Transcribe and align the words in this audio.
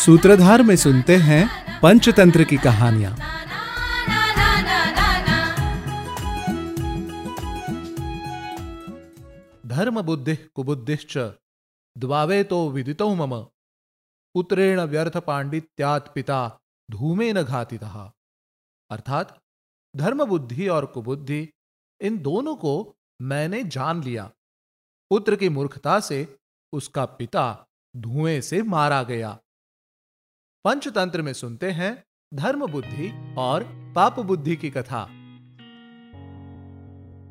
सूत्रधार 0.00 0.62
में 0.62 0.76
सुनते 0.76 1.16
हैं 1.16 1.48
पंचतंत्र 1.80 2.44
की 2.44 2.56
कहानियाँ। 2.56 3.16
धर्म 9.66 10.02
बुद्धि 10.02 10.36
कुबुद्धिश्च 10.36 11.18
द्वावे 11.98 12.44
तो 12.44 12.70
विदितो 12.70 13.14
मम। 13.14 13.36
पुत्रेण 14.34 14.80
व्यर्थ 14.80 15.16
पांडित्यात 15.16 16.12
पिता 16.14 16.58
धूमे 16.90 17.32
न 17.32 17.42
घातितः। 17.42 18.10
अर्थात 18.90 19.38
धर्म 19.96 20.24
बुद्धि 20.24 20.68
और 20.68 20.86
कुबुद्धि, 20.86 21.48
इन 22.00 22.18
दोनों 22.18 22.56
को 22.56 22.96
मैंने 23.22 23.64
जान 23.64 24.02
लिया। 24.02 24.30
पुत्र 25.10 25.36
की 25.36 25.48
मूर्खता 25.48 26.00
से 26.00 26.38
उसका 26.72 27.04
पिता 27.04 27.66
धुएँ 27.96 28.40
से 28.40 28.62
मारा 28.62 29.02
गया। 29.02 29.38
पंचतंत्र 30.64 31.22
में 31.22 31.32
सुनते 31.32 31.70
हैं 31.70 31.92
धर्म 32.32 32.66
बुद्धि 32.66 33.10
और 33.38 33.62
पाप 33.94 34.18
बुद्धि 34.20 34.56
की 34.56 34.70
कथा। 34.70 35.06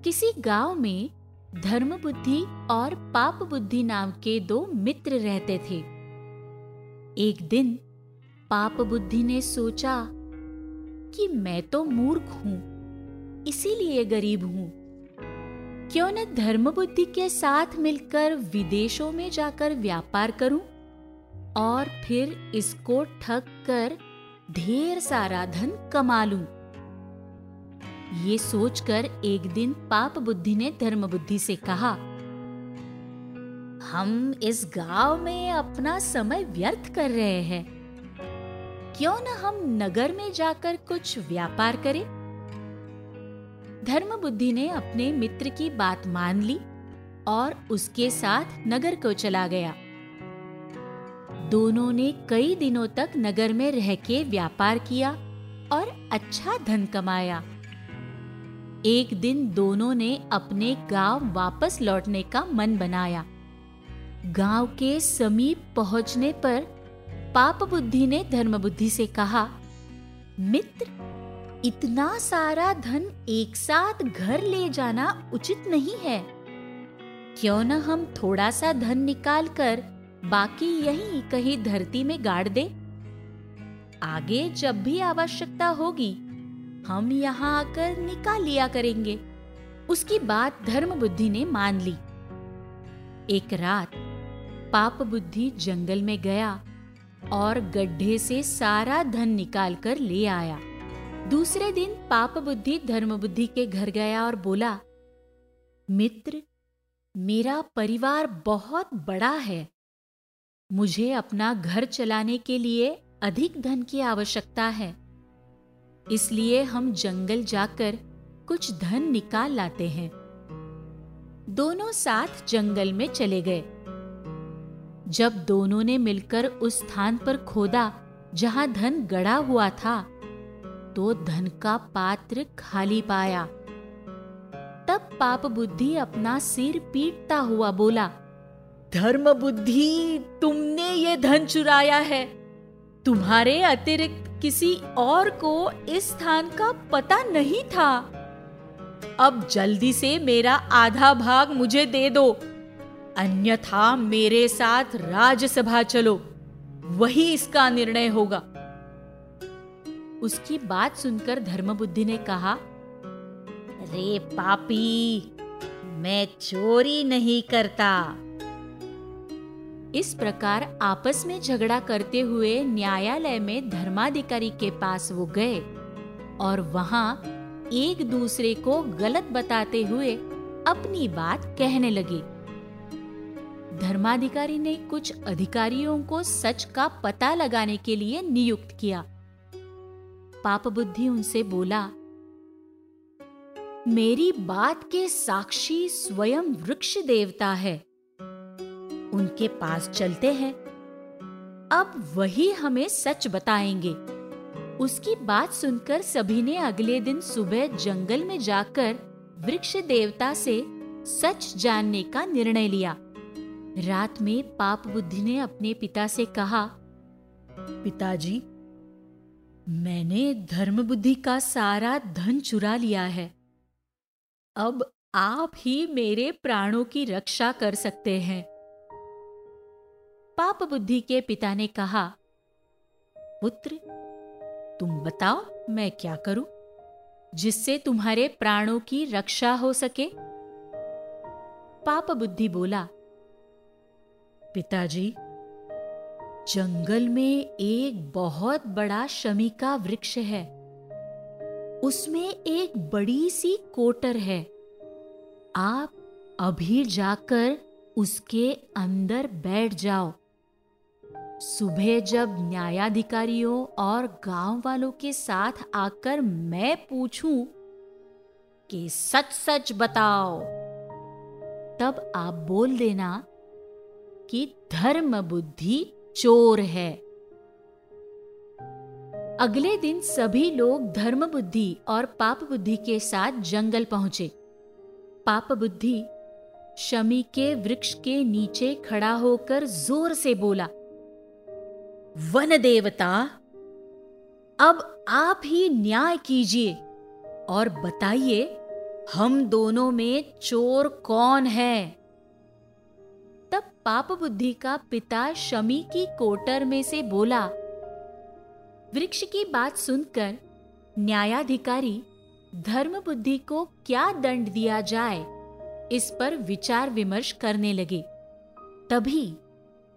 किसी 0.03 0.31
गाँव 0.37 0.73
में 0.75 1.09
धर्म 1.55 1.95
बुद्धि 1.97 2.41
और 2.71 2.95
पाप 3.13 3.43
बुद्धि 3.43 3.81
नाम 3.83 4.11
के 4.11 4.39
दो 4.39 4.65
मित्र 4.75 5.19
रहते 5.19 5.57
थे। 5.69 5.77
एक 7.17 7.47
दिन 7.49 7.73
पाप 8.49 8.81
बुद्धि 8.81 9.21
ने 9.23 9.41
सोचा 9.41 9.95
कि 10.09 11.27
मैं 11.35 11.61
तो 11.63 11.83
मूर्ख 11.83 12.31
हूँ, 12.45 12.57
इसीलिए 13.47 14.05
गरीब 14.05 14.45
हूँ। 14.45 14.71
क्यों 15.91 16.11
न 16.11 16.25
धर्म 16.35 16.71
बुद्धि 16.71 17.05
के 17.05 17.29
साथ 17.29 17.77
मिलकर 17.79 18.35
विदेशों 18.51 19.11
में 19.11 19.29
जाकर 19.29 19.75
व्यापार 19.75 20.31
करूँ? 20.31 20.61
और 21.57 21.89
फिर 22.03 22.51
इसको 22.55 23.03
ठग 23.21 23.47
कर 23.67 23.97
ढेर 24.51 24.99
सारा 24.99 25.45
धन 25.45 25.71
कमा 25.93 26.23
लूँ। 26.25 26.45
ये 28.23 28.37
सोचकर 28.37 29.05
एक 29.25 29.41
दिन 29.53 29.73
पाप 29.89 30.17
बुद्धि 30.17 30.55
ने 30.55 30.71
धर्म 30.81 31.07
बुद्धि 31.07 31.39
से 31.39 31.55
कहा, 31.55 31.91
हम 33.91 34.33
इस 34.43 34.65
गाँव 34.75 35.21
में 35.23 35.51
अपना 35.51 35.97
समय 35.99 36.43
व्यर्थ 36.43 36.93
कर 36.95 37.09
रहे 37.09 37.41
हैं। 37.41 37.65
क्यों 38.97 39.15
न 39.21 39.37
हम 39.37 39.59
नगर 39.83 40.11
में 40.11 40.31
जाकर 40.33 40.75
कुछ 40.87 41.17
व्यापार 41.19 41.77
करें? 41.77 42.03
धर्म 43.83 44.15
बुद्धि 44.21 44.51
ने 44.53 44.69
अपने 44.69 45.11
मित्र 45.11 45.49
की 45.49 45.69
बात 45.69 46.07
मान 46.07 46.41
ली 46.41 46.59
और 47.27 47.55
उसके 47.71 48.09
साथ 48.09 48.67
नगर 48.67 48.95
को 48.95 49.13
चला 49.13 49.47
गया। 49.47 49.73
दोनों 51.49 51.91
ने 51.91 52.11
कई 52.29 52.55
दिनों 52.55 52.87
तक 52.87 53.09
नगर 53.17 53.53
में 53.53 53.71
रह 53.71 53.95
के 53.95 54.23
व्यापार 54.23 54.77
किया 54.77 55.11
और 55.71 56.09
अच्छा 56.11 56.57
धन 56.57 56.85
कमाया। 56.85 57.43
एक 58.85 59.19
दिन 59.21 59.51
दोनों 59.51 59.93
ने 59.93 60.23
अपने 60.31 60.75
गाँव 60.91 61.33
वापस 61.33 61.81
लौटने 61.81 62.23
का 62.23 62.45
मन 62.45 62.77
बनाया। 62.77 63.25
गाँव 64.25 64.67
के 64.67 64.99
समीप 64.99 65.63
पहुँचने 65.75 66.31
पर 66.33 66.61
पाप 67.35 67.63
बुद्धि 67.63 68.07
ने 68.07 68.23
धर्म 68.31 68.57
बुद्धि 68.57 68.89
से 68.89 69.07
कहा, 69.07 69.49
मित्र, 70.39 70.85
इतना 71.65 72.17
सारा 72.17 72.73
धन 72.73 73.25
एक 73.29 73.55
साथ 73.55 74.03
घर 74.03 74.41
ले 74.41 74.69
जाना 74.69 75.31
उचित 75.33 75.63
नहीं 75.67 75.95
है। 75.95 76.19
क्यों 77.39 77.63
न 77.63 77.71
हम 77.71 78.05
थोड़ा 78.23 78.51
सा 78.51 78.73
धन 78.73 78.97
निकाल 78.97 79.47
कर 79.47 79.83
बाकी 80.25 80.79
यहीं 80.85 81.21
कहीं 81.21 81.63
धरती 81.63 82.03
में 82.03 82.25
गाड़ 82.25 82.47
दे। 82.49 82.63
आगे 84.03 84.49
जब 84.49 84.83
भी 84.83 84.99
आवश्यकता 84.99 85.67
होगी, 85.67 86.11
हम 86.87 87.11
यहाँ 87.11 87.59
आकर 87.59 87.97
निकाल 87.97 88.43
लिया 88.43 88.67
करेंगे। 88.67 89.19
उसकी 89.89 90.19
बात 90.19 90.63
धर्म 90.63 90.95
बुद्धि 90.95 91.29
ने 91.29 91.45
मान 91.45 91.81
ली। 91.81 91.93
एक 93.35 93.53
रात, 93.53 93.91
पाप 94.73 95.01
बुद्धि 95.01 95.49
जंगल 95.49 96.01
में 96.01 96.21
गया 96.21 96.63
और 97.31 97.59
गड्ढे 97.59 98.17
से 98.17 98.43
सारा 98.43 99.03
धन 99.03 99.29
निकाल 99.29 99.75
कर 99.75 99.97
ले 99.97 100.25
आया। 100.25 100.59
दूसरे 101.29 101.71
दिन 101.71 101.93
पाप 102.09 102.37
बुद्धि 102.37 102.79
धर्म 102.85 103.17
बुद्धि 103.17 103.47
के 103.47 103.65
घर 103.65 103.89
गया 103.89 104.25
और 104.25 104.35
बोला, 104.35 104.79
मित्र, 105.89 106.41
मेरा 107.17 107.61
परिवार 107.75 108.27
बहुत 108.45 108.93
बड़ा 108.93 109.31
है। 109.31 109.67
मुझे 110.71 111.11
अपना 111.11 111.53
घर 111.53 111.85
चलाने 111.85 112.37
के 112.37 112.57
लिए 112.57 112.89
अधिक 113.23 113.61
धन 113.61 113.81
की 113.81 113.99
आवश्यकता 113.99 114.63
है। 114.63 114.95
इसलिए 116.11 116.63
हम 116.63 116.91
जंगल 116.93 117.43
जाकर 117.43 117.97
कुछ 118.47 118.71
धन 118.79 119.11
निकाल 119.11 119.51
लाते 119.51 119.89
हैं। 119.89 120.09
दोनों 121.49 121.91
साथ 121.91 122.47
जंगल 122.47 122.93
में 122.93 123.07
चले 123.07 123.41
गए। 123.41 123.63
जब 125.07 125.45
दोनों 125.47 125.83
ने 125.83 125.97
मिलकर 125.97 126.45
उस 126.45 126.79
स्थान 126.79 127.17
पर 127.17 127.37
खोदा 127.37 127.91
जहाँ 128.33 128.71
धन 128.71 129.03
गड़ा 129.03 129.35
हुआ 129.35 129.69
था 129.69 130.01
तो 130.95 131.13
धन 131.13 131.51
का 131.61 131.77
पात्र 131.77 132.45
खाली 132.59 133.01
पाया। 133.01 133.45
तब 134.87 135.09
पाप 135.19 135.45
बुद्धि 135.45 135.95
अपना 135.95 136.39
सिर 136.39 136.79
पीटता 136.93 137.37
हुआ 137.37 137.71
बोला 137.71 138.11
धर्म 138.93 139.33
बुद्धि 139.33 140.19
तुमने 140.41 140.89
ये 140.89 141.17
धन 141.17 141.45
चुराया 141.45 141.97
है। 141.97 142.25
तुम्हारे 143.05 143.61
अतिरिक्त 143.61 144.41
किसी 144.41 144.75
और 144.97 145.29
को 145.29 145.71
इस 145.71 146.09
स्थान 146.09 146.49
का 146.49 146.71
पता 146.71 147.23
नहीं 147.23 147.63
था। 147.63 147.97
अब 149.19 149.47
जल्दी 149.51 149.93
से 149.93 150.19
मेरा 150.19 150.53
आधा 150.53 151.13
भाग 151.13 151.51
मुझे 151.51 151.85
दे 151.85 152.09
दो। 152.09 152.31
अन्यथा 153.17 153.95
मेरे 153.95 154.47
साथ 154.47 154.95
राज्यसभा 154.95 155.83
चलो। 155.83 156.21
वही 156.83 157.33
इसका 157.33 157.69
निर्णय 157.69 158.07
होगा। 158.07 158.43
उसकी 160.21 160.57
बात 160.57 160.97
सुनकर 160.97 161.39
धर्मबुद्धि 161.39 162.05
ने 162.05 162.17
कहा 162.17 162.57
रे 163.81 164.19
पापी, 164.19 165.19
मैं 165.83 166.27
चोरी 166.41 167.03
नहीं 167.03 167.41
करता। 167.43 168.15
इस 169.95 170.13
प्रकार 170.13 170.79
आपस 170.81 171.25
में 171.27 171.41
झगड़ा 171.41 171.79
करते 171.79 172.19
हुए 172.21 172.63
न्यायालय 172.63 173.39
में 173.39 173.69
धर्माधिकारी 173.69 174.49
के 174.49 174.71
पास 174.71 175.11
वो 175.11 175.25
गए 175.25 175.59
और 176.41 176.61
वहाँ 176.73 177.21
एक 177.73 178.09
दूसरे 178.09 178.53
को 178.53 178.81
गलत 178.81 179.23
बताते 179.23 179.83
हुए 179.83 180.15
अपनी 180.67 181.07
बात 181.07 181.55
कहने 181.59 181.89
लगे। 181.89 182.19
धर्माधिकारी 183.79 184.59
ने 184.59 184.75
कुछ 184.75 185.23
अधिकारियों 185.23 186.03
को 186.03 186.23
सच 186.23 186.63
का 186.63 186.87
पता 186.87 187.33
लगाने 187.35 187.77
के 187.77 187.95
लिए 187.95 188.21
नियुक्त 188.21 188.77
किया। 188.79 189.05
पाप 190.43 190.67
बुद्धि 190.67 191.09
उनसे 191.09 191.43
बोला, 191.43 191.89
मेरी 193.87 194.31
बात 194.31 194.83
के 194.83 195.07
साक्षी 195.07 195.89
स्वयं 195.89 196.41
वृक्ष 196.41 196.97
देवता 196.97 197.53
है। 197.53 197.88
उनके 199.13 199.47
पास 199.47 199.89
चलते 199.89 200.33
हैं। 200.33 200.53
अब 201.71 202.11
वही 202.15 202.51
हमें 202.51 202.87
सच 202.87 203.27
बताएँगे। 203.27 203.93
उसकी 204.77 205.15
बात 205.15 205.53
सुनकर 205.53 206.01
सभी 206.01 206.41
ने 206.41 206.57
अगले 206.57 206.99
दिन 206.99 207.21
सुबह 207.21 207.67
जंगल 207.67 208.23
में 208.23 208.39
जाकर 208.39 208.93
वृक्ष 209.39 209.77
देवता 209.77 210.33
से 210.33 210.63
सच 211.05 211.53
जानने 211.57 212.03
का 212.03 212.25
निर्णय 212.25 212.67
लिया। 212.67 212.95
रात 213.77 214.21
में 214.21 214.57
पाप 214.57 214.87
बुद्धि 214.87 215.21
ने 215.21 215.39
अपने 215.39 215.73
पिता 215.73 216.07
से 216.07 216.25
कहा, 216.25 216.65
पिताजी, 217.59 218.41
मैंने 219.69 220.33
धर्म 220.33 220.83
बुद्धि 220.83 221.15
का 221.15 221.39
सारा 221.39 221.97
धन 221.97 222.39
चुरा 222.39 222.75
लिया 222.75 223.03
है। 223.03 223.33
अब 224.55 224.91
आप 225.15 225.51
ही 225.57 225.87
मेरे 225.87 226.31
प्राणों 226.31 226.83
की 226.83 227.05
रक्षा 227.05 227.51
कर 227.51 227.75
सकते 227.75 228.19
हैं। 228.19 228.58
पाप 230.39 230.63
बुद्धि 230.63 231.01
के 231.01 231.21
पिता 231.21 231.53
ने 231.53 231.67
कहा, 231.67 232.13
पुत्र, 233.17 233.69
तुम 234.79 234.99
बताओ, 234.99 235.45
मैं 235.69 235.91
क्या 235.91 236.15
करूँ 236.15 236.45
जिससे 237.35 237.77
तुम्हारे 237.77 238.27
प्राणों 238.27 238.79
की 238.79 239.05
रक्षा 239.05 239.51
हो 239.51 239.73
सके? 239.73 240.11
पाप 241.85 242.11
बुद्धि 242.11 242.49
बोला, 242.49 242.87
पिताजी, 244.43 245.13
जंगल 246.53 247.09
में 247.09 247.57
एक 247.59 248.11
बहुत 248.11 248.67
बड़ा 248.67 249.07
शमी 249.07 249.49
का 249.49 249.75
वृक्ष 249.75 250.17
है। 250.17 250.43
उसमें 251.79 252.29
एक 252.29 252.77
बड़ी 252.77 253.29
सी 253.29 253.57
कोटर 253.75 254.17
है। 254.17 254.43
आप 255.55 255.91
अभी 256.39 256.85
जाकर 256.85 257.57
उसके 257.97 258.57
अंदर 258.77 259.27
बैठ 259.27 259.73
जाओ। 259.73 260.13
सुबह 261.39 261.99
जब 261.99 262.35
न्यायाधिकारियों 262.39 263.65
और 263.79 264.05
गाँव 264.23 264.61
वालों 264.65 264.91
के 264.91 265.11
साथ 265.13 265.51
आकर 265.75 266.21
मैं 266.21 266.75
पूछूँ 266.87 267.45
कि 268.69 268.87
सच 268.89 269.31
सच 269.33 269.71
बताओ, 269.77 270.39
तब 271.79 272.11
आप 272.15 272.33
बोल 272.47 272.77
देना 272.77 273.11
कि 274.29 274.45
धर्म 274.71 275.19
बुद्धि 275.21 275.77
चोर 276.15 276.59
है। 276.59 276.91
अगले 279.39 279.75
दिन 279.77 280.01
सभी 280.01 280.49
लोग 280.51 280.91
धर्म 280.93 281.25
बुद्धि 281.25 281.77
और 281.87 282.05
पाप 282.19 282.43
बुद्धि 282.43 282.75
के 282.77 282.99
साथ 282.99 283.39
जंगल 283.41 283.85
पहुँचे। 283.85 284.27
पाप 285.25 285.51
बुद्धि 285.53 286.03
शमी 286.77 287.21
के 287.33 287.53
वृक्ष 287.55 287.93
के 287.93 288.23
नीचे 288.23 288.73
खड़ा 288.85 289.11
होकर 289.13 289.65
ज़ोर 289.65 290.13
से 290.13 290.33
बोला 290.35 290.67
वन 292.15 292.57
देवता 292.57 293.07
अब 294.59 295.05
आप 295.07 295.41
ही 295.45 295.69
न्याय 295.69 296.17
कीजिए 296.17 296.73
और 297.49 297.69
बताइए, 297.69 298.41
हम 299.13 299.43
दोनों 299.45 299.89
में 299.91 300.39
चोर 300.39 300.87
कौन 301.05 301.45
है? 301.45 301.89
तब 303.51 303.71
पाप 303.85 304.11
बुद्धि 304.11 304.51
का 304.53 304.75
पिता 304.91 305.33
शमी 305.33 305.81
की 305.93 306.05
कोटर 306.19 306.65
में 306.65 306.81
से 306.83 307.01
बोला, 307.03 307.45
वृक्ष 308.93 309.23
की 309.23 309.45
बात 309.45 309.77
सुनकर 309.77 310.37
न्यायाधिकारी 310.99 312.01
धर्म 312.55 312.99
बुद्धि 312.99 313.37
को 313.37 313.65
क्या 313.85 314.11
दंड 314.13 314.49
दिया 314.49 314.81
जाए, 314.81 315.25
इस 315.91 316.09
पर 316.19 316.35
विचार 316.37 316.89
विमर्श 316.89 317.31
करने 317.31 317.73
लगे। 317.73 318.01
तभी 318.89 319.25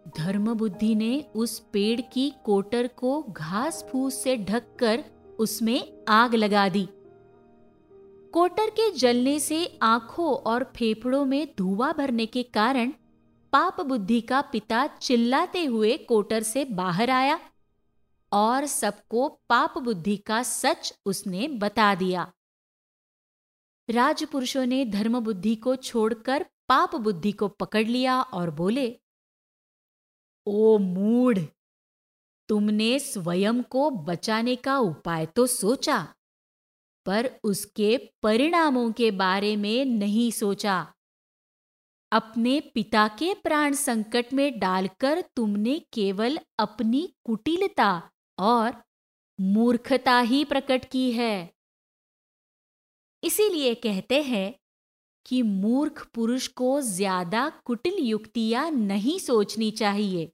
धर्म 0.08 0.54
बुद्धि 0.54 0.94
ने 0.94 1.24
उस 1.34 1.58
पेड़ 1.58 2.00
की 2.00 2.32
कोटर 2.44 2.86
को 2.86 3.22
घास 3.22 3.86
फूस 3.92 4.22
से 4.22 4.36
ढककर 4.36 5.04
उसमें 5.38 6.04
आग 6.08 6.34
लगा 6.34 6.68
दी। 6.68 6.88
कोटर 8.32 8.70
के 8.70 8.90
जलने 8.90 9.40
से 9.40 9.78
आँखों 9.82 10.34
और 10.34 10.72
फेफड़ों 10.76 11.24
में 11.24 11.54
धुआँ 11.58 11.94
भरने 11.98 12.26
के 12.26 12.42
कारण 12.42 12.92
पाप 13.52 13.80
बुद्धि 13.80 14.20
का 14.20 14.40
पिता 14.40 14.86
चिल्लाते 14.86 15.64
हुए 15.64 15.96
कोटर 15.96 16.42
से 16.42 16.64
बाहर 16.64 17.10
आया 17.10 17.40
और 18.32 18.66
सबको 18.66 19.28
पाप 19.28 19.78
बुद्धि 19.78 20.16
का 20.16 20.42
सच 20.42 20.94
उसने 21.06 21.48
बता 21.48 21.94
दिया। 21.94 22.32
राजपुरुषों 23.90 24.66
ने 24.66 24.84
धर्म 24.84 25.20
बुद्धि 25.20 25.54
को 25.54 25.76
छोड़कर 25.76 26.46
पाप 26.68 26.96
बुद्धि 26.96 27.32
को 27.32 27.48
पकड़ 27.48 27.86
लिया 27.86 28.22
और 28.22 28.50
बोले 28.50 28.98
ओ 30.46 30.78
मूढ़, 30.78 31.38
तुमने 32.48 32.98
स्वयं 32.98 33.62
को 33.62 33.90
बचाने 33.90 34.56
का 34.56 34.78
उपाय 34.78 35.26
तो 35.26 35.46
सोचा, 35.46 35.98
पर 37.06 37.30
उसके 37.44 37.96
परिणामों 38.22 38.90
के 38.92 39.10
बारे 39.10 39.54
में 39.56 39.84
नहीं 39.84 40.30
सोचा। 40.30 40.94
अपने 42.12 42.58
पिता 42.74 43.06
के 43.08 43.32
प्राण 43.34 43.74
संकट 43.74 44.32
में 44.32 44.58
डालकर 44.58 45.20
तुमने 45.36 45.78
केवल 45.92 46.38
अपनी 46.58 47.06
कुटिलता 47.24 48.10
और 48.38 48.82
मूर्खता 49.38 50.18
ही 50.20 50.44
प्रकट 50.44 50.84
की 50.84 51.10
है। 51.12 51.50
इसीलिए 53.22 53.74
कहते 53.74 54.22
हैं 54.22 54.52
कि 55.26 55.42
मूर्ख 55.42 56.06
पुरुष 56.14 56.46
को 56.56 56.80
ज़्यादा 56.82 57.48
कुटिल 57.64 57.96
युक्तियाँ 58.00 58.70
नहीं 58.70 59.18
सोचनी 59.18 59.70
चाहिए। 59.72 60.30